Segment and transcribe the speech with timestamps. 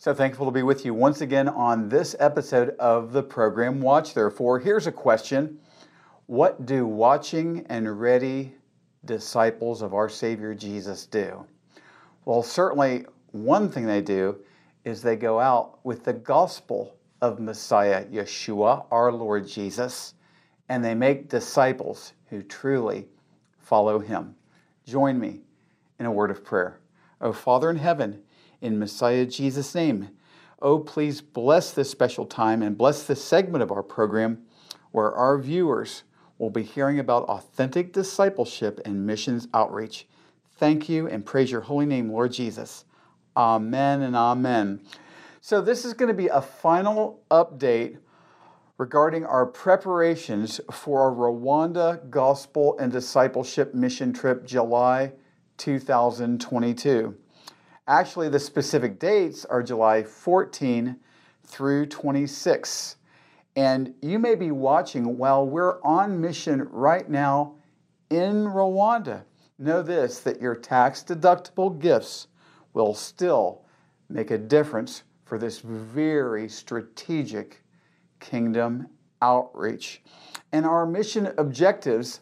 [0.00, 4.14] So thankful to be with you once again on this episode of the program Watch
[4.14, 4.58] Therefore.
[4.58, 5.58] Here's a question
[6.24, 8.54] What do watching and ready
[9.04, 11.44] disciples of our Savior Jesus do?
[12.24, 14.38] Well, certainly one thing they do
[14.86, 20.14] is they go out with the gospel of Messiah Yeshua, our Lord Jesus,
[20.70, 23.06] and they make disciples who truly
[23.58, 24.34] follow him.
[24.86, 25.40] Join me
[25.98, 26.80] in a word of prayer.
[27.20, 28.22] Oh, Father in heaven,
[28.60, 30.10] in Messiah Jesus' name.
[30.62, 34.42] Oh, please bless this special time and bless this segment of our program
[34.92, 36.02] where our viewers
[36.38, 40.06] will be hearing about authentic discipleship and missions outreach.
[40.56, 42.84] Thank you and praise your holy name, Lord Jesus.
[43.36, 44.80] Amen and amen.
[45.40, 47.98] So, this is going to be a final update
[48.76, 55.12] regarding our preparations for our Rwanda Gospel and Discipleship Mission Trip, July
[55.58, 57.14] 2022.
[57.90, 60.96] Actually, the specific dates are July 14
[61.44, 62.94] through 26.
[63.56, 67.56] And you may be watching while we're on mission right now
[68.08, 69.24] in Rwanda.
[69.58, 72.28] Know this that your tax deductible gifts
[72.74, 73.64] will still
[74.08, 77.60] make a difference for this very strategic
[78.20, 78.86] kingdom
[79.20, 80.00] outreach.
[80.52, 82.20] And our mission objectives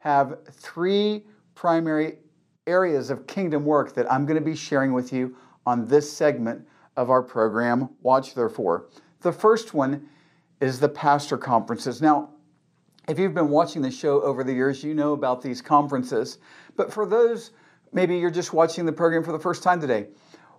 [0.00, 2.18] have three primary
[2.66, 6.66] areas of kingdom work that I'm going to be sharing with you on this segment
[6.96, 8.88] of our program, Watch Therefore.
[9.20, 10.08] The first one
[10.60, 12.00] is the pastor conferences.
[12.00, 12.30] Now,
[13.08, 16.38] if you've been watching the show over the years, you know about these conferences.
[16.76, 17.52] But for those,
[17.92, 20.08] maybe you're just watching the program for the first time today,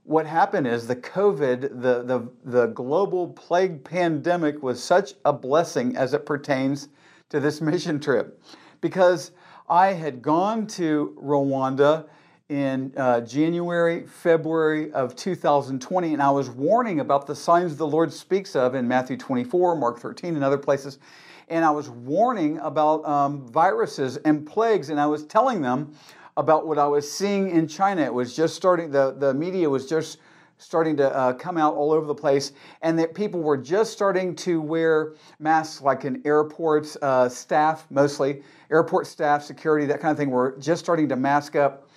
[0.03, 5.97] what happened is the COVID, the, the, the global plague pandemic was such a blessing
[5.97, 6.88] as it pertains
[7.29, 8.41] to this mission trip.
[8.79, 9.31] Because
[9.69, 12.07] I had gone to Rwanda
[12.47, 18.13] in uh, January, February of 2020, and I was warning about the signs the Lord
[18.13, 21.00] speaks of in Matthew 24, Mark 13, and other places.
[21.50, 25.94] And I was warning about um, viruses and plagues, and I was telling them
[26.38, 28.03] about what I was seeing in China.
[28.03, 30.19] It was just starting, the, the media was just
[30.57, 32.51] starting to uh, come out all over the place,
[32.81, 38.44] and that people were just starting to wear masks, like in airports, uh, staff mostly,
[38.72, 41.88] airport staff, security, that kind of thing, were just starting to mask up.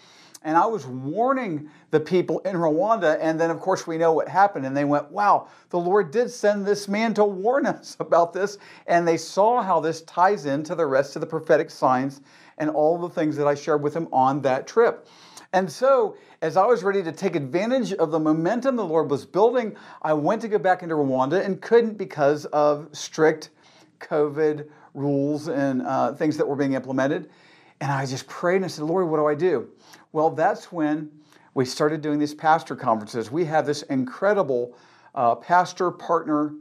[0.43, 4.27] And I was warning the people in Rwanda, and then of course we know what
[4.27, 4.65] happened.
[4.65, 8.57] And they went, Wow, the Lord did send this man to warn us about this.
[8.87, 12.23] And they saw how this ties into the rest of the prophetic signs
[12.57, 15.07] and all the things that I shared with them on that trip.
[15.53, 19.27] And so, as I was ready to take advantage of the momentum the Lord was
[19.27, 23.51] building, I went to go back into Rwanda and couldn't because of strict
[23.99, 27.29] COVID rules and uh, things that were being implemented.
[27.83, 29.69] And I just prayed and I said, Lord, what do I do?
[30.13, 31.11] Well, that's when
[31.53, 33.31] we started doing these pastor conferences.
[33.31, 34.75] We have this incredible
[35.15, 36.55] uh, pastor partner.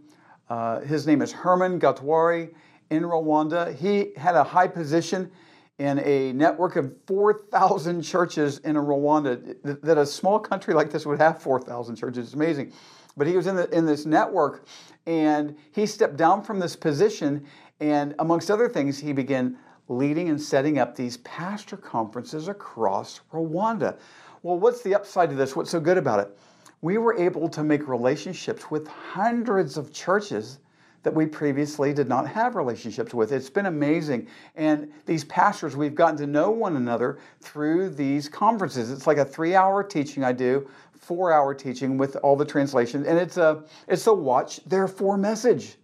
[0.50, 2.54] Uh, his name is Herman Gatwari
[2.90, 3.74] in Rwanda.
[3.74, 5.32] He had a high position
[5.80, 11.20] in a network of 4,000 churches in Rwanda, that a small country like this would
[11.20, 12.26] have 4,000 churches.
[12.26, 12.74] It's amazing.
[13.16, 14.66] But he was in, the, in this network
[15.08, 17.46] and he stepped down from this position.
[17.80, 19.58] And amongst other things, he began
[19.88, 23.98] leading and setting up these pastor conferences across Rwanda.
[24.44, 25.56] Well, what's the upside to this?
[25.56, 26.38] What's so good about it?
[26.82, 30.60] We were able to make relationships with hundreds of churches
[31.04, 33.32] that we previously did not have relationships with.
[33.32, 34.28] It's been amazing.
[34.56, 38.92] And these pastors, we've gotten to know one another through these conferences.
[38.92, 43.08] It's like a three hour teaching I do, four hour teaching with all the translations.
[43.08, 45.76] And it's a, it's a watch, therefore message.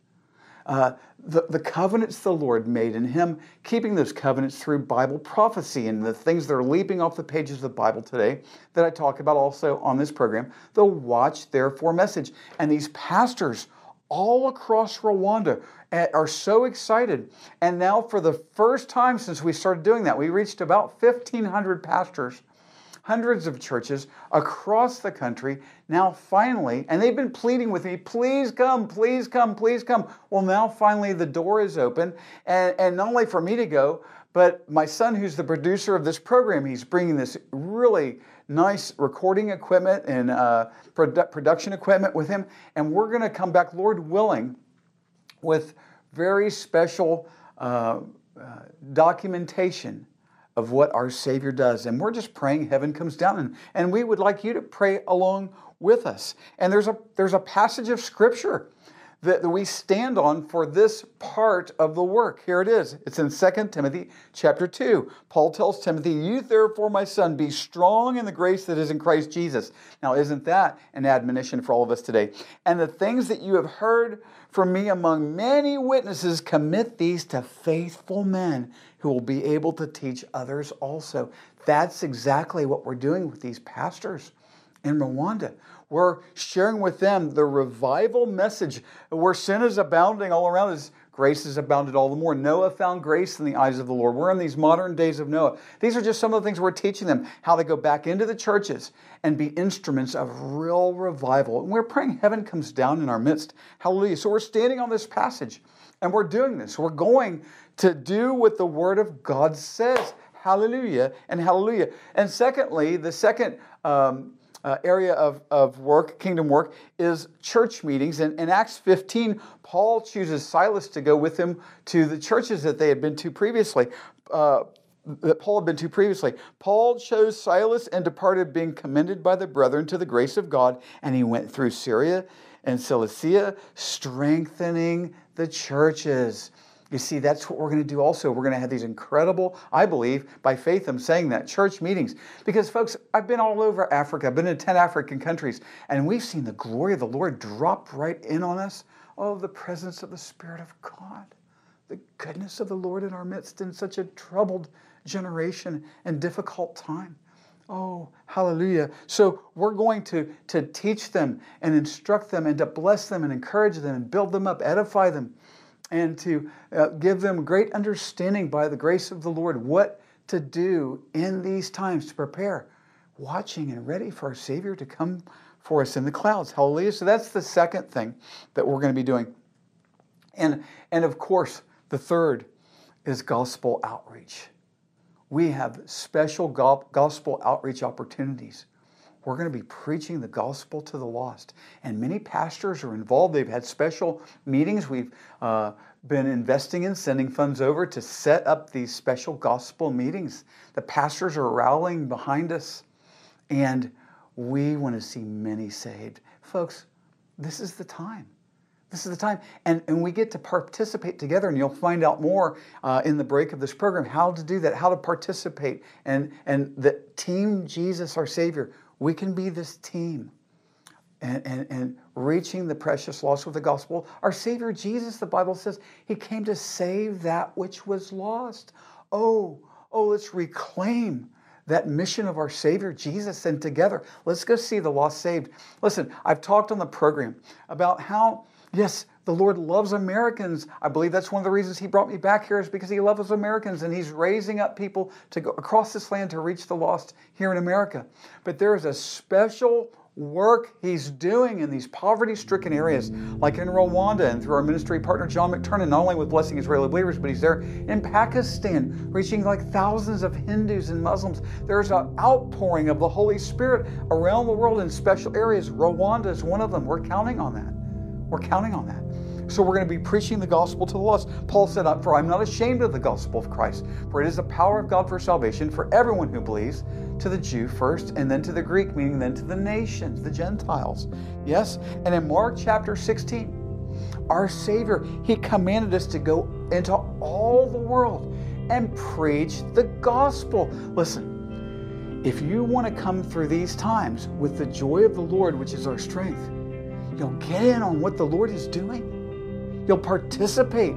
[0.66, 0.94] Uh,
[1.28, 6.04] the, the covenants the Lord made in Him, keeping those covenants through Bible prophecy and
[6.04, 8.42] the things that are leaping off the pages of the Bible today
[8.74, 12.32] that I talk about also on this program, the watch, therefore message.
[12.60, 13.68] And these pastors
[14.10, 15.62] all across Rwanda
[15.92, 17.30] eh, are so excited.
[17.62, 21.82] And now, for the first time since we started doing that, we reached about 1,500
[21.82, 22.42] pastors,
[23.04, 25.60] hundreds of churches across the country.
[25.90, 30.08] Now, finally, and they've been pleading with me, please come, please come, please come.
[30.30, 32.14] Well, now finally the door is open.
[32.46, 34.04] And, and not only for me to go,
[34.34, 39.50] but my son, who's the producer of this program, he's bringing this really nice recording
[39.50, 42.46] equipment and uh, produ- production equipment with him.
[42.76, 44.56] And we're going to come back, Lord willing,
[45.42, 45.74] with
[46.14, 47.28] very special
[47.58, 48.00] uh,
[48.40, 48.60] uh,
[48.94, 50.06] documentation
[50.56, 51.86] of what our Savior does.
[51.86, 53.40] And we're just praying heaven comes down.
[53.40, 55.50] And, and we would like you to pray along
[55.80, 56.36] with us.
[56.60, 58.72] And there's a, there's a passage of Scripture
[59.26, 62.42] that we stand on for this part of the work.
[62.46, 62.98] Here it is.
[63.06, 65.12] It's in 2 Timothy chapter 2.
[65.30, 68.98] Paul tells Timothy, You therefore, my son, be strong in the grace that is in
[68.98, 69.72] Christ Jesus.
[70.02, 72.32] Now, isn't that an admonition for all of us today?
[72.66, 74.24] And the things that you have heard
[74.56, 79.86] from me among many witnesses, commit these to faithful men who will be able to
[79.86, 81.30] teach others also.
[81.66, 84.32] That's exactly what we're doing with these pastors
[84.86, 85.54] in Rwanda.
[85.90, 90.92] We're sharing with them the revival message where sin is abounding all around us.
[91.12, 92.36] Grace is abounded all the more.
[92.36, 94.16] Noah found grace in the eyes of the Lord.
[94.16, 95.58] We're in these modern days of Noah.
[95.80, 98.26] These are just some of the things we're teaching them how to go back into
[98.26, 98.92] the churches
[99.24, 101.62] and be instruments of real revival.
[101.62, 103.54] And we're praying heaven comes down in our midst.
[103.80, 104.18] Hallelujah.
[104.18, 105.62] So we're standing on this passage
[106.02, 106.78] and we're doing this.
[106.78, 107.46] We're going
[107.78, 110.16] to do what the Word of God says.
[110.34, 111.90] Hallelujah and hallelujah.
[112.16, 113.58] And secondly, the second.
[113.86, 114.34] Um,
[114.66, 118.20] uh, area of, of work, kingdom work, is church meetings.
[118.20, 122.80] And in Acts 15, Paul chooses Silas to go with him to the churches that
[122.80, 123.88] they had been to previously.
[124.32, 124.64] Uh,
[125.22, 126.34] that Paul had been to previously.
[126.58, 130.82] Paul chose Silas and departed, being commended by the brethren to the grace of God,
[131.04, 132.26] and he went through Syria
[132.64, 136.50] and Cilicia, strengthening the churches.
[136.96, 138.32] You see, that's what we're going to do also.
[138.32, 142.16] We're going to have these incredible, I believe, by faith, I'm saying that, church meetings.
[142.46, 144.28] Because, folks, I've been all over Africa.
[144.28, 145.60] I've been in 10 African countries,
[145.90, 148.86] and we've seen the glory of the Lord drop right in on us.
[149.18, 151.26] Oh, the presence of the Spirit of God,
[151.90, 154.70] the goodness of the Lord in our midst in such a troubled
[155.06, 157.18] generation and difficult time.
[157.68, 158.90] Oh, hallelujah.
[159.08, 163.34] So we're going to, to teach them and instruct them and to bless them and
[163.34, 165.34] encourage them and build them up, edify them
[165.92, 170.40] and to uh, give them great understanding by the grace of the Lord what to
[170.40, 172.68] do in these times to prepare,
[173.18, 175.22] watching and ready for our Savior to come
[175.60, 176.52] for us in the clouds.
[176.52, 176.92] Hallelujah.
[176.92, 178.16] So that's the second thing
[178.54, 179.34] that we're going to be doing.
[180.34, 182.46] And, and of course, the third
[183.06, 184.48] is gospel outreach.
[185.30, 188.66] We have special gospel outreach opportunities
[189.26, 191.54] we're going to be preaching the gospel to the lost.
[191.84, 193.34] And many pastors are involved.
[193.34, 194.90] They've had special meetings.
[194.90, 195.12] We've
[195.42, 195.72] uh,
[196.08, 200.46] been investing in sending funds over to set up these special gospel meetings.
[200.74, 202.84] The pastors are rallying behind us,
[203.50, 203.92] and
[204.36, 206.22] we want to see many saved.
[206.42, 206.86] Folks,
[207.38, 208.28] this is the time.
[208.92, 209.40] This is the time.
[209.66, 213.24] And, and we get to participate together, and you'll find out more uh, in the
[213.24, 215.84] break of this program how to do that, how to participate.
[216.06, 220.32] And, and the Team Jesus, our Savior, we can be this team
[221.22, 224.08] and, and, and reaching the precious lost with the gospel.
[224.22, 228.74] Our Savior Jesus, the Bible says, He came to save that which was lost.
[229.12, 229.60] Oh,
[229.92, 231.30] oh, let's reclaim
[231.68, 234.04] that mission of our Savior Jesus and together.
[234.26, 235.50] Let's go see the lost saved.
[235.82, 237.36] Listen, I've talked on the program
[237.70, 240.68] about how, yes, the Lord loves Americans.
[240.82, 243.00] I believe that's one of the reasons He brought me back here is because He
[243.00, 246.76] loves Americans and He's raising up people to go across this land to reach the
[246.76, 248.06] lost here in America.
[248.44, 253.68] But there is a special work He's doing in these poverty stricken areas, like in
[253.68, 257.30] Rwanda and through our ministry partner John McTernan, not only with blessing Israeli believers, but
[257.30, 261.42] He's there in Pakistan, reaching like thousands of Hindus and Muslims.
[261.66, 265.70] There's an outpouring of the Holy Spirit around the world in special areas.
[265.70, 266.86] Rwanda is one of them.
[266.86, 267.85] We're counting on that.
[268.30, 269.06] We're counting on that.
[269.52, 271.30] So we're going to be preaching the gospel to the lost.
[271.48, 274.44] Paul said, For I'm not ashamed of the gospel of Christ, for it is the
[274.44, 276.84] power of God for salvation for everyone who believes,
[277.20, 280.32] to the Jew first, and then to the Greek, meaning then to the nations, the
[280.32, 281.08] Gentiles.
[281.46, 281.78] Yes?
[282.06, 283.66] And in Mark chapter 16,
[284.30, 288.36] our Savior, He commanded us to go into all the world
[288.70, 290.68] and preach the gospel.
[290.96, 295.58] Listen, if you want to come through these times with the joy of the Lord,
[295.58, 296.50] which is our strength,
[297.18, 299.86] you'll get in on what the Lord is doing.
[299.88, 300.96] You'll participate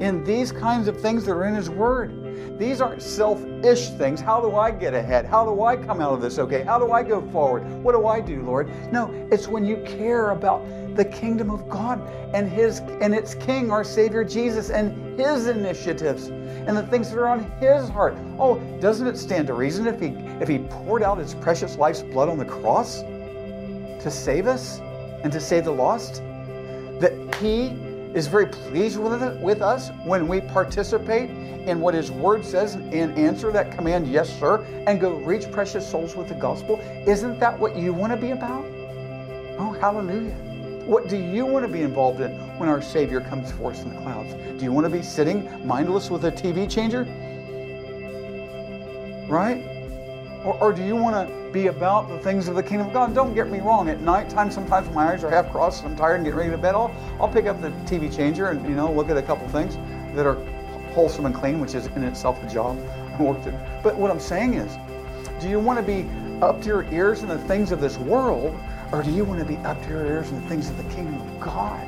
[0.00, 2.58] in these kinds of things that are in His Word.
[2.58, 4.20] These aren't selfish things.
[4.20, 5.24] How do I get ahead?
[5.24, 6.62] How do I come out of this okay?
[6.62, 7.62] How do I go forward?
[7.82, 8.70] What do I do, Lord?
[8.92, 10.62] No, it's when you care about
[10.94, 12.00] the kingdom of God
[12.34, 17.18] and His and its King, our Savior Jesus, and His initiatives and the things that
[17.18, 18.14] are on His heart.
[18.38, 20.08] Oh, doesn't it stand to reason if He
[20.40, 24.80] if He poured out His precious life's blood on the cross to save us
[25.22, 26.22] and to save the lost?
[27.00, 27.68] That He
[28.14, 32.74] is very pleased with, it, with us when we participate in what His Word says
[32.74, 36.80] and answer that command, yes, sir, and go reach precious souls with the gospel?
[37.06, 38.64] Isn't that what you want to be about?
[39.58, 40.34] Oh, hallelujah.
[40.86, 43.94] What do you want to be involved in when our Savior comes for us in
[43.94, 44.34] the clouds?
[44.58, 47.04] Do you want to be sitting mindless with a TV changer?
[49.28, 49.79] Right?
[50.44, 53.14] Or, or do you want to be about the things of the kingdom of God?
[53.14, 53.90] Don't get me wrong.
[53.90, 56.74] At nighttime, sometimes my eyes are half crossed I'm tired and getting ready to bed,
[56.74, 59.76] I'll, I'll pick up the TV changer and you know look at a couple things
[60.14, 60.36] that are
[60.94, 62.78] wholesome and clean, which is in itself a job.
[63.82, 64.78] But what I'm saying is,
[65.42, 66.08] do you want to be
[66.40, 68.58] up to your ears in the things of this world,
[68.92, 70.94] or do you want to be up to your ears in the things of the
[70.94, 71.86] kingdom of God?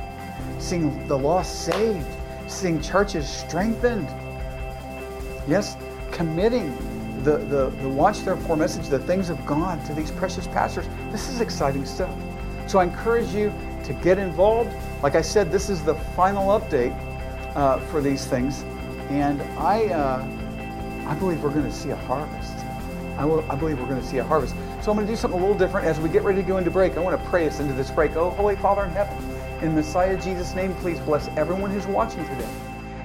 [0.59, 2.07] Seeing the lost saved,
[2.49, 4.09] seeing churches strengthened.
[5.49, 5.79] Yes,
[6.11, 6.77] committing
[7.25, 10.87] the, the, the watch therefore message, the things of God to these precious pastors.
[11.11, 12.15] This is exciting stuff.
[12.67, 13.53] So I encourage you
[13.85, 14.75] to get involved.
[15.03, 16.97] Like I said, this is the final update
[17.57, 18.63] uh, for these things.
[19.11, 22.55] And I, uh, I believe we're going to see a harvest.
[23.19, 24.55] I, will, I believe we're going to see a harvest.
[24.81, 26.57] So I'm going to do something a little different as we get ready to go
[26.57, 26.97] into break.
[26.97, 28.17] I want to pray us into this break.
[28.17, 29.17] Oh, Holy Father in heaven,
[29.61, 32.49] in Messiah Jesus' name, please bless everyone who's watching today.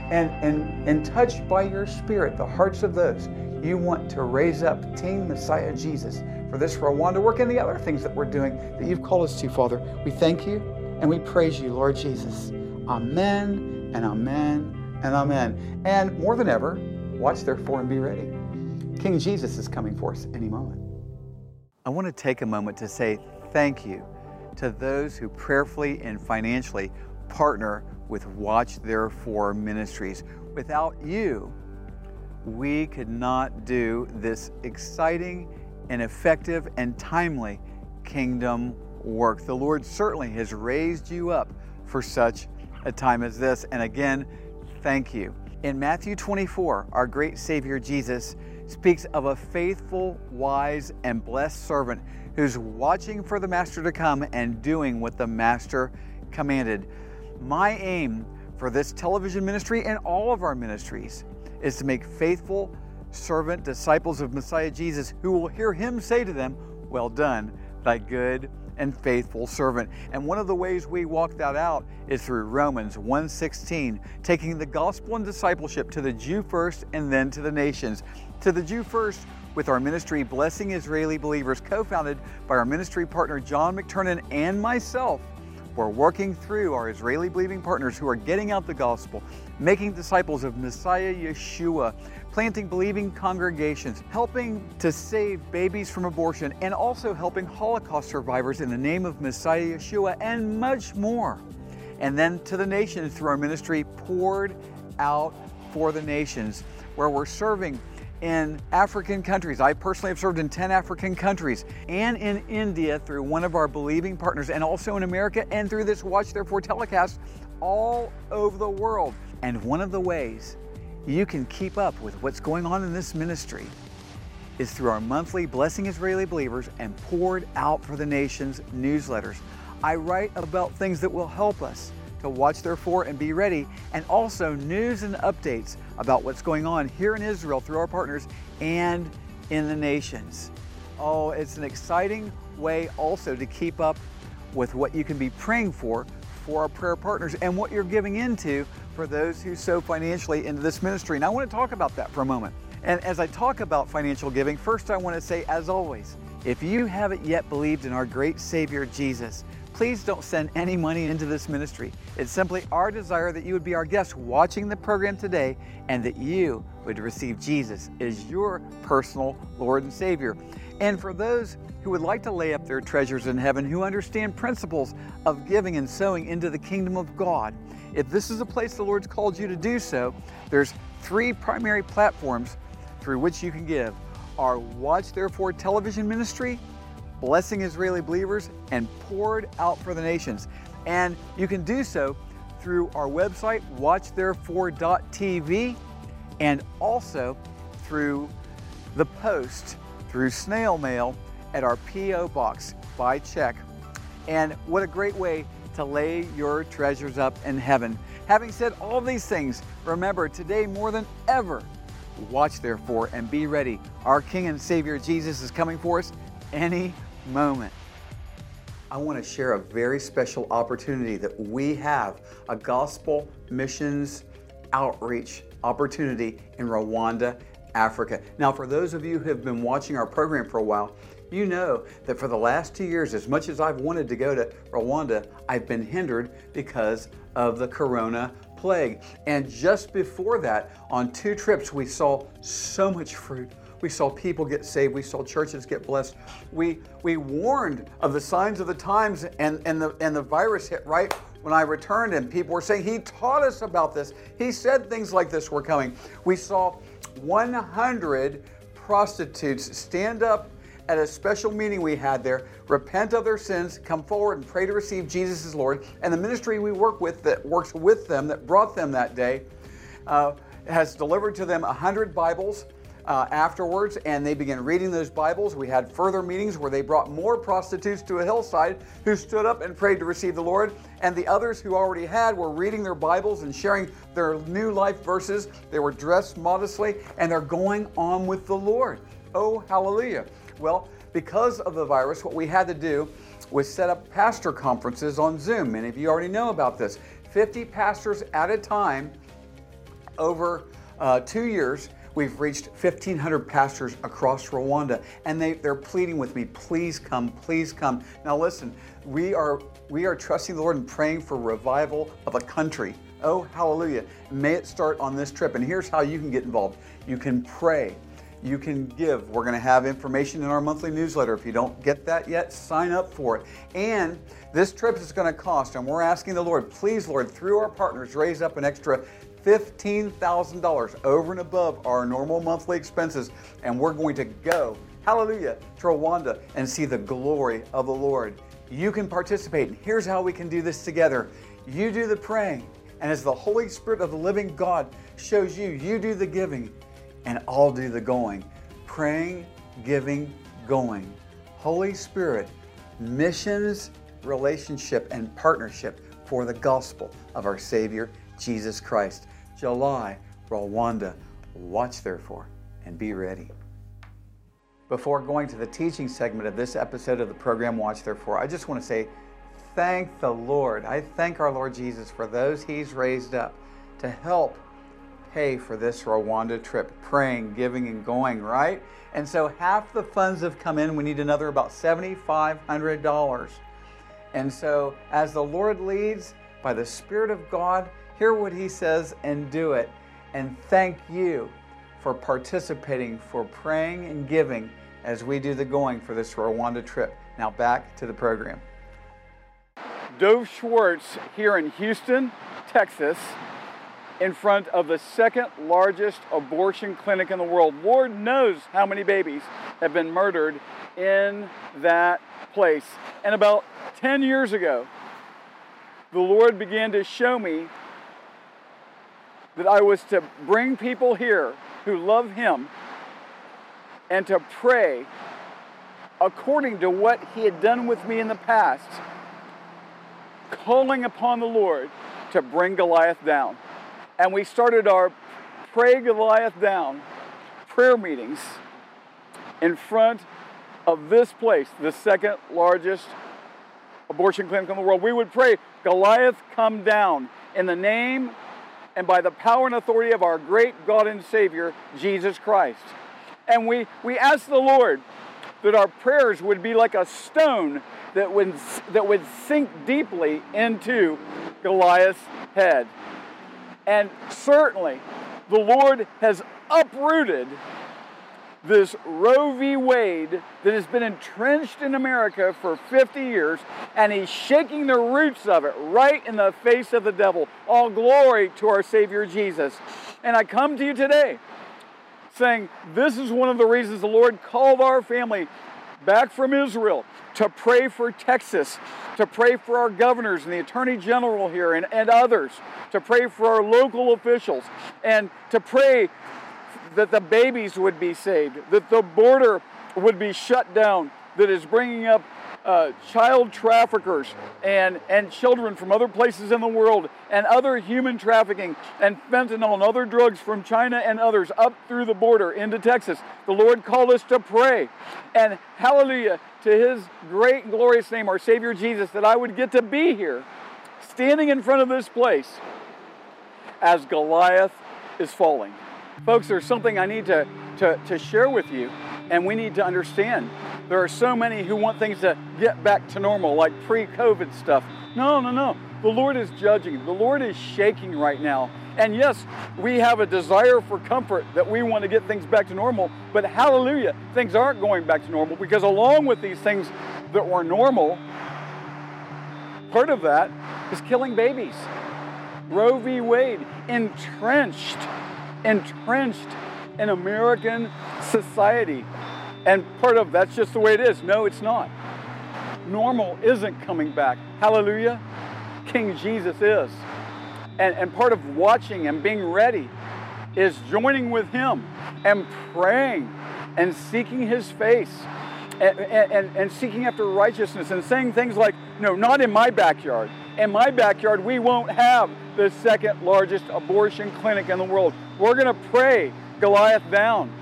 [0.09, 3.27] And, and, and touch by your Spirit the hearts of those
[3.63, 7.77] you want to raise up Team Messiah Jesus for this Rwanda work and the other
[7.77, 9.79] things that we're doing that you've called us to, Father.
[10.05, 10.57] We thank you
[11.01, 12.51] and we praise you, Lord Jesus.
[12.87, 15.81] Amen and amen and amen.
[15.85, 16.79] And more than ever,
[17.13, 18.31] watch therefore and be ready.
[18.99, 20.81] King Jesus is coming for us any moment.
[21.85, 23.19] I want to take a moment to say
[23.51, 24.03] thank you
[24.57, 26.91] to those who prayerfully and financially
[27.29, 30.23] partner with Watch Therefore Ministries.
[30.53, 31.53] Without you,
[32.47, 35.49] we could not do this exciting
[35.89, 37.59] and effective and timely
[38.05, 38.73] kingdom
[39.03, 39.45] work.
[39.45, 41.53] The Lord certainly has raised you up
[41.85, 42.47] for such
[42.85, 43.65] a time as this.
[43.71, 44.25] And again,
[44.81, 45.35] thank you.
[45.63, 48.37] In Matthew 24, our great Savior Jesus
[48.67, 52.01] speaks of a faithful, wise, and blessed servant
[52.35, 55.91] who's watching for the Master to come and doing what the Master
[56.31, 56.87] commanded.
[57.41, 58.25] My aim
[58.57, 61.25] for this television ministry and all of our ministries
[61.61, 62.75] is to make faithful
[63.11, 66.55] servant disciples of Messiah Jesus who will hear him say to them,
[66.89, 67.51] Well done,
[67.83, 69.89] thy good and faithful servant.
[70.11, 74.65] And one of the ways we walk that out is through Romans 1:16, taking the
[74.65, 78.03] gospel and discipleship to the Jew first and then to the nations.
[78.41, 79.21] To the Jew first
[79.55, 85.21] with our ministry Blessing Israeli Believers co-founded by our ministry partner John McTernan and myself.
[85.77, 89.21] We're working through our Israeli believing partners who are getting out the gospel,
[89.59, 91.93] making disciples of Messiah Yeshua,
[92.31, 98.71] planting believing congregations, helping to save babies from abortion, and also helping Holocaust survivors in
[98.71, 101.39] the name of Messiah Yeshua, and much more.
[101.99, 104.55] And then to the nations through our ministry, poured
[104.97, 105.35] out
[105.71, 106.63] for the nations,
[106.95, 107.79] where we're serving
[108.21, 109.61] in African countries.
[109.61, 113.67] I personally have served in 10 African countries and in India through one of our
[113.67, 117.19] believing partners, and also in America and through this Watch Therefore telecast
[117.59, 119.13] all over the world.
[119.41, 120.57] And one of the ways
[121.05, 123.65] you can keep up with what's going on in this ministry
[124.59, 129.37] is through our monthly Blessing Israeli Believers and Poured Out for the Nations newsletters.
[129.83, 134.05] I write about things that will help us to watch therefore and be ready, and
[134.09, 138.27] also news and updates about what's going on here in Israel through our partners
[138.61, 139.09] and
[139.49, 140.51] in the nations.
[140.99, 143.97] Oh, it's an exciting way also to keep up
[144.53, 146.05] with what you can be praying for
[146.45, 150.61] for our prayer partners and what you're giving into for those who sow financially into
[150.61, 151.17] this ministry.
[151.17, 152.55] And I want to talk about that for a moment.
[152.83, 156.63] And as I talk about financial giving, first I want to say, as always, if
[156.63, 159.43] you haven't yet believed in our great Savior Jesus,
[159.77, 161.91] please don't send any money into this ministry.
[162.17, 165.55] It's simply our desire that you would be our guest watching the program today
[165.87, 170.35] and that you would receive Jesus as your personal Lord and Savior.
[170.79, 174.35] And for those who would like to lay up their treasures in heaven, who understand
[174.35, 174.95] principles
[175.27, 177.53] of giving and sowing into the kingdom of God,
[177.93, 180.11] if this is a place the Lord's called you to do so,
[180.49, 182.57] there's three primary platforms
[182.99, 183.93] through which you can give.
[184.39, 186.57] Our Watch Therefore television ministry,
[187.21, 190.47] blessing Israeli believers, and poured out for the nations.
[190.85, 192.15] And you can do so
[192.61, 195.75] through our website, watchtherefore.tv,
[196.39, 197.37] and also
[197.83, 198.29] through
[198.95, 199.77] the post,
[200.09, 201.15] through snail mail
[201.53, 202.27] at our P.O.
[202.29, 203.55] box by check.
[204.27, 205.45] And what a great way
[205.75, 207.97] to lay your treasures up in heaven.
[208.25, 211.63] Having said all these things, remember today more than ever,
[212.29, 213.79] watch therefore and be ready.
[214.03, 216.11] Our King and Savior Jesus is coming for us
[216.51, 216.93] any
[217.27, 217.73] moment.
[218.89, 224.23] I want to share a very special opportunity that we have a gospel missions
[224.73, 227.39] outreach opportunity in Rwanda,
[227.75, 228.21] Africa.
[228.37, 230.95] Now, for those of you who have been watching our program for a while,
[231.31, 234.33] you know that for the last two years, as much as I've wanted to go
[234.33, 239.01] to Rwanda, I've been hindered because of the corona plague.
[239.27, 243.51] And just before that, on two trips, we saw so much fruit.
[243.81, 244.93] We saw people get saved.
[244.93, 246.15] We saw churches get blessed.
[246.51, 250.67] We, we warned of the signs of the times, and, and, the, and the virus
[250.67, 254.13] hit right when I returned, and people were saying, He taught us about this.
[254.37, 255.95] He said things like this were coming.
[256.25, 256.77] We saw
[257.21, 258.43] 100
[258.73, 260.49] prostitutes stand up
[260.89, 264.65] at a special meeting we had there, repent of their sins, come forward and pray
[264.65, 265.85] to receive Jesus as Lord.
[266.01, 269.41] And the ministry we work with that works with them, that brought them that day,
[270.05, 270.33] uh,
[270.67, 272.65] has delivered to them 100 Bibles.
[273.07, 275.55] Uh, afterwards, and they began reading those Bibles.
[275.55, 279.61] We had further meetings where they brought more prostitutes to a hillside who stood up
[279.61, 280.73] and prayed to receive the Lord.
[280.99, 285.05] And the others who already had were reading their Bibles and sharing their new life
[285.05, 285.47] verses.
[285.71, 288.99] They were dressed modestly and they're going on with the Lord.
[289.33, 290.25] Oh, hallelujah.
[290.59, 293.07] Well, because of the virus, what we had to do
[293.51, 295.71] was set up pastor conferences on Zoom.
[295.71, 296.99] Many of you already know about this.
[297.31, 299.11] 50 pastors at a time
[300.17, 300.65] over
[300.99, 301.89] uh, two years.
[302.17, 307.71] We've reached 1,500 pastors across Rwanda, and they, they're pleading with me, please come, please
[307.71, 308.03] come.
[308.25, 308.73] Now, listen,
[309.05, 312.95] we are, we are trusting the Lord and praying for revival of a country.
[313.21, 314.03] Oh, hallelujah.
[314.31, 315.53] May it start on this trip.
[315.53, 317.95] And here's how you can get involved you can pray
[318.43, 319.29] you can give.
[319.29, 321.33] We're going to have information in our monthly newsletter.
[321.33, 323.45] If you don't get that yet, sign up for it.
[323.75, 324.19] And
[324.53, 327.69] this trip is going to cost, and we're asking the Lord, please, Lord, through our
[327.69, 329.03] partners, raise up an extra
[329.47, 333.31] $15,000 over and above our normal monthly expenses.
[333.63, 334.75] And we're going to go,
[335.05, 338.41] hallelujah, to Rwanda and see the glory of the Lord.
[338.69, 339.69] You can participate.
[339.69, 341.29] And here's how we can do this together
[341.65, 342.67] you do the praying.
[342.99, 346.73] And as the Holy Spirit of the living God shows you, you do the giving
[347.25, 348.43] and I'll do the going.
[348.85, 349.45] Praying,
[349.85, 350.33] giving,
[350.67, 351.11] going.
[351.57, 352.49] Holy Spirit,
[352.99, 353.91] missions,
[354.23, 359.27] relationship, and partnership for the gospel of our Savior, Jesus Christ.
[359.57, 360.17] July,
[360.49, 361.15] Rwanda.
[361.55, 362.47] Watch therefore
[362.85, 363.49] and be ready.
[364.89, 368.47] Before going to the teaching segment of this episode of the program Watch Therefore, I
[368.47, 369.07] just want to say
[369.75, 370.85] thank the Lord.
[370.85, 373.53] I thank our Lord Jesus for those He's raised up
[373.99, 374.57] to help
[375.33, 378.81] pay for this Rwanda trip, praying, giving, and going, right?
[379.13, 380.95] And so half the funds have come in.
[380.95, 383.49] We need another about $7,500.
[384.33, 389.15] And so, as the Lord leads by the Spirit of God, hear what He says
[389.23, 389.89] and do it.
[390.33, 391.49] And thank you
[392.01, 394.69] for participating, for praying and giving
[395.03, 397.15] as we do the going for this Rwanda trip.
[397.37, 398.61] Now, back to the program.
[400.19, 402.31] Dov Schwartz here in Houston,
[402.69, 403.17] Texas
[404.19, 407.75] in front of the second largest abortion clinic in the world.
[407.83, 409.41] Lord knows how many babies
[409.79, 410.59] have been murdered
[410.97, 411.47] in
[411.81, 412.19] that
[412.53, 412.85] place.
[413.23, 413.63] And about
[413.99, 414.87] 10 years ago,
[416.11, 417.67] the Lord began to show me
[419.57, 421.53] that I was to bring people here
[421.85, 422.69] who love Him
[424.09, 425.05] and to pray
[426.21, 428.89] according to what He had done with me in the past,
[430.51, 431.89] calling upon the Lord
[432.31, 433.57] to bring Goliath down
[434.19, 435.11] and we started our
[435.73, 437.01] Pray Goliath Down
[437.67, 438.39] prayer meetings
[439.61, 440.21] in front
[440.87, 443.05] of this place, the second largest
[444.09, 445.01] abortion clinic in the world.
[445.01, 448.31] We would pray, Goliath, come down in the name
[448.97, 452.79] and by the power and authority of our great God and Savior, Jesus Christ.
[453.47, 455.01] And we, we asked the Lord
[455.61, 457.83] that our prayers would be like a stone
[458.15, 458.55] that would,
[458.93, 461.19] that would sink deeply into
[461.61, 462.19] Goliath's
[462.55, 462.87] head.
[463.85, 464.99] And certainly,
[465.51, 467.47] the Lord has uprooted
[468.67, 469.75] this Roe v.
[469.75, 473.59] Wade that has been entrenched in America for 50 years,
[473.95, 477.47] and he's shaking the roots of it right in the face of the devil.
[477.67, 479.75] All glory to our Savior Jesus.
[480.23, 481.39] And I come to you today
[482.35, 485.47] saying, This is one of the reasons the Lord called our family
[486.05, 488.77] back from Israel to pray for Texas,
[489.17, 492.51] to pray for our governors and the Attorney General here and, and others,
[492.91, 494.63] to pray for our local officials,
[495.03, 496.09] and to pray
[496.97, 499.61] that the babies would be saved, that the border
[499.95, 502.23] would be shut down, that is bringing up
[502.65, 504.27] uh, child traffickers
[504.63, 509.73] and, and children from other places in the world and other human trafficking and fentanyl
[509.73, 513.19] and other drugs from China and others up through the border into Texas.
[513.45, 514.89] The Lord called us to pray.
[515.33, 519.71] And hallelujah to his great and glorious name, our Savior Jesus, that I would get
[519.73, 520.43] to be here,
[521.07, 522.57] standing in front of this place
[523.81, 524.73] as Goliath
[525.19, 525.73] is falling.
[526.25, 528.89] Folks, there's something I need to, to, to share with you,
[529.29, 530.49] and we need to understand.
[530.89, 534.53] There are so many who want things to get back to normal, like pre COVID
[534.53, 534.83] stuff.
[535.15, 535.77] No, no, no.
[536.01, 538.69] The Lord is judging, the Lord is shaking right now.
[538.97, 539.45] And yes,
[539.77, 543.11] we have a desire for comfort that we want to get things back to normal,
[543.31, 546.87] but hallelujah, things aren't going back to normal because along with these things
[547.33, 548.17] that were normal,
[549.91, 550.51] part of that
[550.91, 551.75] is killing babies.
[552.69, 553.21] Roe v.
[553.21, 554.97] Wade, entrenched,
[555.63, 556.47] entrenched
[556.99, 557.89] in American
[558.21, 559.05] society.
[559.65, 561.21] And part of that's just the way it is.
[561.23, 561.89] No, it's not.
[562.87, 564.37] Normal isn't coming back.
[564.59, 565.19] Hallelujah.
[565.85, 566.89] King Jesus is.
[567.79, 569.89] And, and part of watching and being ready
[570.55, 571.85] is joining with Him
[572.23, 573.29] and praying
[573.75, 575.11] and seeking His face
[575.79, 580.29] and, and, and seeking after righteousness and saying things like, no, not in my backyard.
[580.57, 585.13] In my backyard, we won't have the second largest abortion clinic in the world.
[585.37, 587.53] We're going to pray Goliath down.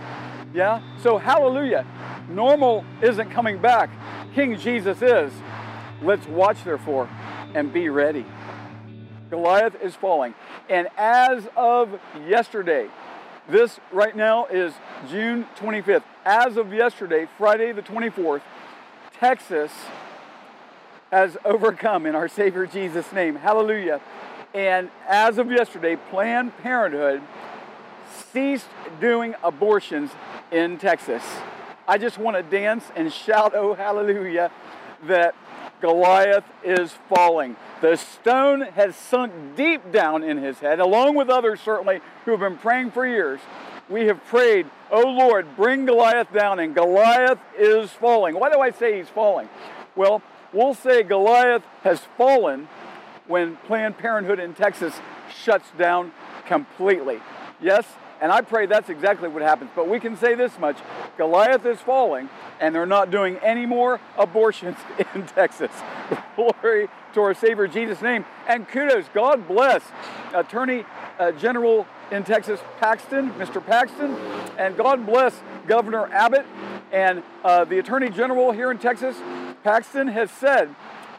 [0.54, 0.82] Yeah?
[1.02, 1.86] So, hallelujah.
[2.30, 3.90] Normal isn't coming back.
[4.34, 5.34] King Jesus is.
[6.02, 7.10] Let's watch, therefore,
[7.54, 8.26] and be ready.
[9.30, 10.34] Goliath is falling.
[10.70, 12.88] And as of yesterday,
[13.50, 14.74] this right now is
[15.10, 16.04] June 25th.
[16.26, 18.42] As of yesterday, Friday the 24th,
[19.20, 19.72] Texas
[21.16, 23.38] has overcome in our Savior Jesus' name.
[23.38, 24.02] Hallelujah.
[24.54, 27.22] And as of yesterday, Planned Parenthood
[28.34, 28.68] ceased
[29.00, 30.12] doing abortions
[30.52, 31.24] in Texas.
[31.88, 34.52] I just want to dance and shout, oh, hallelujah,
[35.08, 35.36] that
[35.80, 37.56] Goliath is falling.
[37.80, 42.42] The stone has sunk deep down in his head, along with others certainly who have
[42.42, 43.40] been praying for years.
[43.88, 48.38] We have prayed, oh Lord, bring Goliath down, and Goliath is falling.
[48.38, 49.48] Why do I say he's falling?
[49.96, 50.22] Well,
[50.56, 52.68] we'll say Goliath has fallen
[53.28, 54.94] when Planned Parenthood in Texas
[55.44, 56.12] shuts down
[56.48, 57.20] completely.
[57.62, 57.86] Yes,
[58.22, 59.72] and I pray that's exactly what happens.
[59.76, 60.78] But we can say this much
[61.18, 64.78] Goliath is falling, and they're not doing any more abortions
[65.16, 65.72] in Texas.
[66.36, 68.26] Glory to our Savior Jesus' name.
[68.48, 69.84] And kudos, God bless
[70.34, 70.86] Attorney
[71.20, 73.66] uh, General in Texas, Paxton, Mr.
[73.66, 74.16] Paxton,
[74.58, 75.34] and God bless
[75.68, 76.46] Governor Abbott
[76.92, 79.18] and uh, the Attorney General here in Texas.
[79.66, 80.76] Paxton has said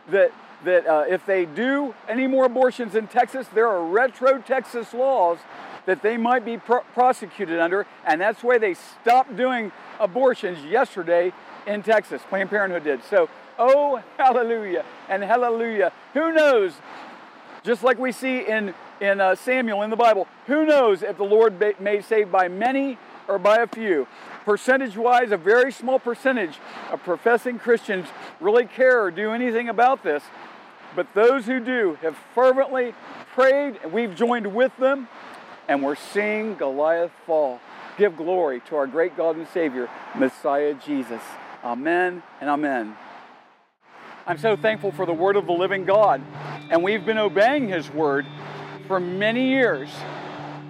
[0.09, 0.31] that
[0.65, 5.39] that uh, if they do any more abortions in Texas, there are retro Texas laws
[5.85, 11.33] that they might be prosecuted under, and that's why they stopped doing abortions yesterday
[11.67, 12.23] in Texas.
[12.29, 13.05] Planned Parenthood did.
[13.05, 13.29] So,
[13.59, 15.93] oh, hallelujah and hallelujah.
[16.15, 16.73] Who knows?
[17.65, 21.25] Just like we see in, in uh, Samuel in the Bible, who knows if the
[21.25, 24.07] Lord may save by many or by a few?
[24.47, 26.57] Percentage wise, a very small percentage
[26.91, 28.07] of professing Christians
[28.41, 30.23] really care or do anything about this.
[30.95, 32.95] But those who do have fervently
[33.35, 35.09] prayed, and we've joined with them
[35.69, 37.61] and we're seeing Goliath fall.
[37.99, 41.23] Give glory to our great God and Savior, Messiah Jesus.
[41.65, 42.97] Amen and amen.
[44.29, 46.23] I'm so thankful for the word of the living God,
[46.71, 48.27] and we've been obeying his word
[48.87, 49.89] for many years.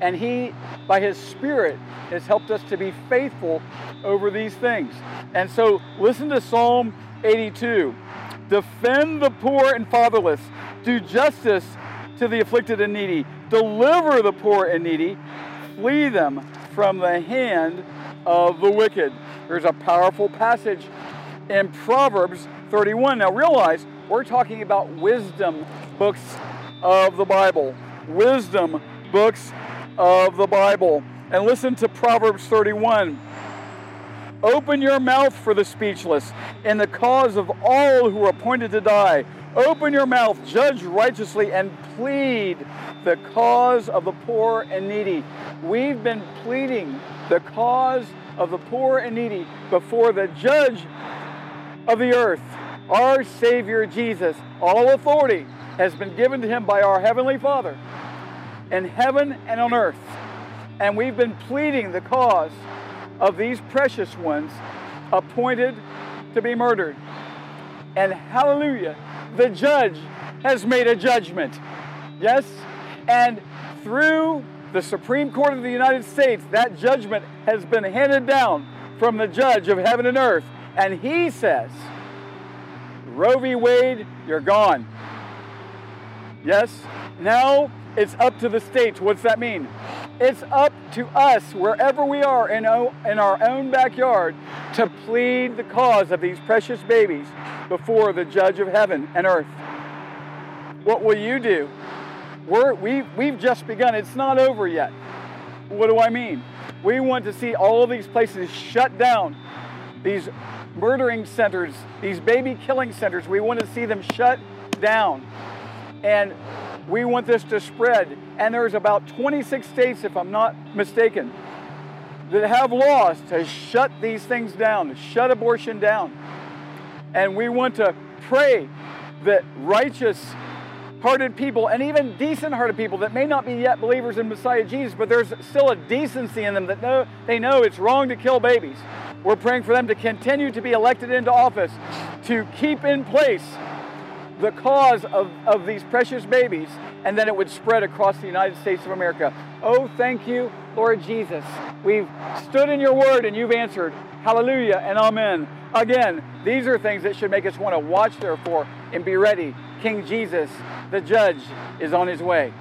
[0.01, 0.53] And he,
[0.87, 1.79] by his Spirit,
[2.11, 3.63] has helped us to be faithful
[4.05, 4.95] over these things.
[5.35, 7.95] And so listen to Psalm 82
[8.49, 10.41] Defend the poor and fatherless,
[10.85, 11.65] do justice
[12.19, 13.27] to the afflicted and needy.
[13.51, 15.19] Deliver the poor and needy.
[15.77, 17.85] Flee them from the hand
[18.25, 19.13] of the wicked.
[19.49, 20.87] There's a powerful passage
[21.49, 23.19] in Proverbs 31.
[23.19, 25.67] Now realize we're talking about wisdom
[25.99, 26.21] books
[26.83, 27.75] of the Bible.
[28.09, 28.81] Wisdom
[29.13, 29.53] books
[29.99, 31.03] of the Bible.
[31.31, 33.19] And listen to Proverbs 31.
[34.43, 36.33] Open your mouth for the speechless
[36.65, 39.25] in the cause of all who are appointed to die.
[39.57, 42.59] Open your mouth, judge righteously, and plead
[43.05, 45.25] the cause of the poor and needy.
[45.63, 48.05] We've been pleading the cause
[48.37, 50.85] of the poor and needy before the judge
[51.89, 52.43] of the earth,
[52.91, 54.37] our Savior Jesus.
[54.61, 55.47] All authority
[55.79, 57.79] has been given to him by our Heavenly Father
[58.71, 59.99] in heaven and on earth.
[60.81, 62.53] And we've been pleading the cause
[63.21, 64.53] of these precious ones
[65.13, 65.75] appointed
[66.35, 66.97] to be murdered.
[67.97, 68.97] And hallelujah,
[69.37, 69.99] the judge
[70.43, 71.59] has made a judgment.
[72.21, 72.45] Yes?
[73.09, 73.41] And
[73.83, 78.67] through the Supreme Court of the United States, that judgment has been handed down
[78.99, 80.45] from the judge of heaven and earth.
[80.77, 81.71] And he says,
[83.07, 83.55] Roe v.
[83.55, 84.87] Wade, you're gone.
[86.45, 86.83] Yes?
[87.19, 89.01] Now it's up to the states.
[89.01, 89.69] What's that mean?
[90.21, 94.35] It's up to us, wherever we are in, in our own backyard,
[94.75, 97.27] to plead the cause of these precious babies
[97.69, 99.47] before the judge of heaven and earth.
[100.85, 101.69] What will you do?
[102.47, 103.95] We're, we, we've just begun.
[103.95, 104.93] It's not over yet.
[105.69, 106.43] What do I mean?
[106.85, 109.37] We want to see all of these places shut down,
[110.05, 110.29] these
[110.77, 113.27] murdering centers, these baby killing centers.
[113.27, 114.39] We want to see them shut
[114.81, 115.27] down.
[116.05, 116.35] And
[116.89, 118.17] we want this to spread.
[118.39, 121.33] And there's about 26 states, if I'm not mistaken,
[122.31, 126.17] that have laws to shut these things down, to shut abortion down.
[127.15, 128.69] And we want to pray
[129.25, 130.35] that righteous
[131.01, 134.65] hearted people and even decent hearted people that may not be yet believers in Messiah
[134.65, 138.17] Jesus, but there's still a decency in them that know they know it's wrong to
[138.17, 138.77] kill babies.
[139.23, 141.71] We're praying for them to continue to be elected into office,
[142.25, 143.45] to keep in place
[144.41, 146.69] the cause of, of these precious babies,
[147.05, 149.33] and then it would spread across the United States of America.
[149.63, 151.45] Oh, thank you, Lord Jesus.
[151.85, 152.09] We've
[152.49, 153.93] stood in your word and you've answered.
[154.23, 155.49] Hallelujah and amen.
[155.73, 159.55] Again, these are things that should make us want to watch, therefore, and be ready.
[159.83, 160.51] King Jesus,
[160.91, 161.41] the judge,
[161.81, 162.53] is on his way.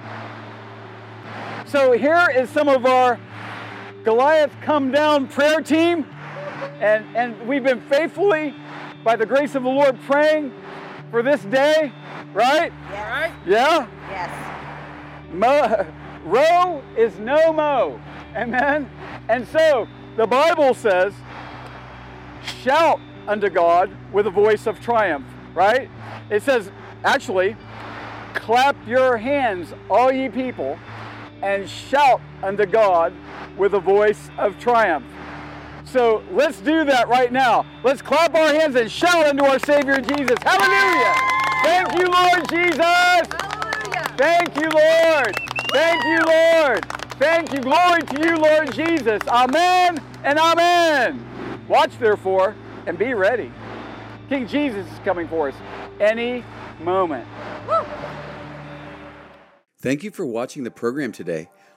[1.66, 3.18] So here is some of our
[4.04, 6.06] Goliath come down prayer team.
[6.80, 8.54] And, and we've been faithfully,
[9.02, 10.52] by the grace of the Lord, praying
[11.10, 11.92] for this day,
[12.32, 12.72] right?
[12.90, 13.08] Yes.
[13.08, 13.32] Right?
[13.46, 13.88] Yeah?
[14.10, 15.32] Yes.
[15.32, 15.86] Mo,
[16.24, 18.00] Roe is no mo.
[18.34, 18.90] Amen?
[19.28, 21.14] And so the Bible says,
[22.62, 25.88] shout unto God with a voice of triumph, right?
[26.30, 26.70] It says,
[27.04, 27.56] actually,
[28.34, 30.78] clap your hands, all ye people,
[31.42, 33.12] and shout unto God
[33.56, 35.04] with a voice of triumph.
[35.96, 37.64] So let's do that right now.
[37.82, 40.36] Let's clap our hands and shout unto our Savior Jesus.
[40.42, 41.14] Hallelujah!
[41.64, 43.24] Thank you, Lord Jesus!
[43.32, 44.14] Hallelujah.
[44.18, 45.34] Thank you, Lord!
[45.72, 46.84] Thank you, Lord!
[47.18, 47.60] Thank you.
[47.60, 49.22] Glory to you, Lord Jesus.
[49.26, 51.64] Amen and amen.
[51.66, 52.54] Watch, therefore,
[52.86, 53.50] and be ready.
[54.28, 55.54] King Jesus is coming for us
[55.98, 56.44] any
[56.78, 57.26] moment.
[59.78, 61.48] Thank you for watching the program today.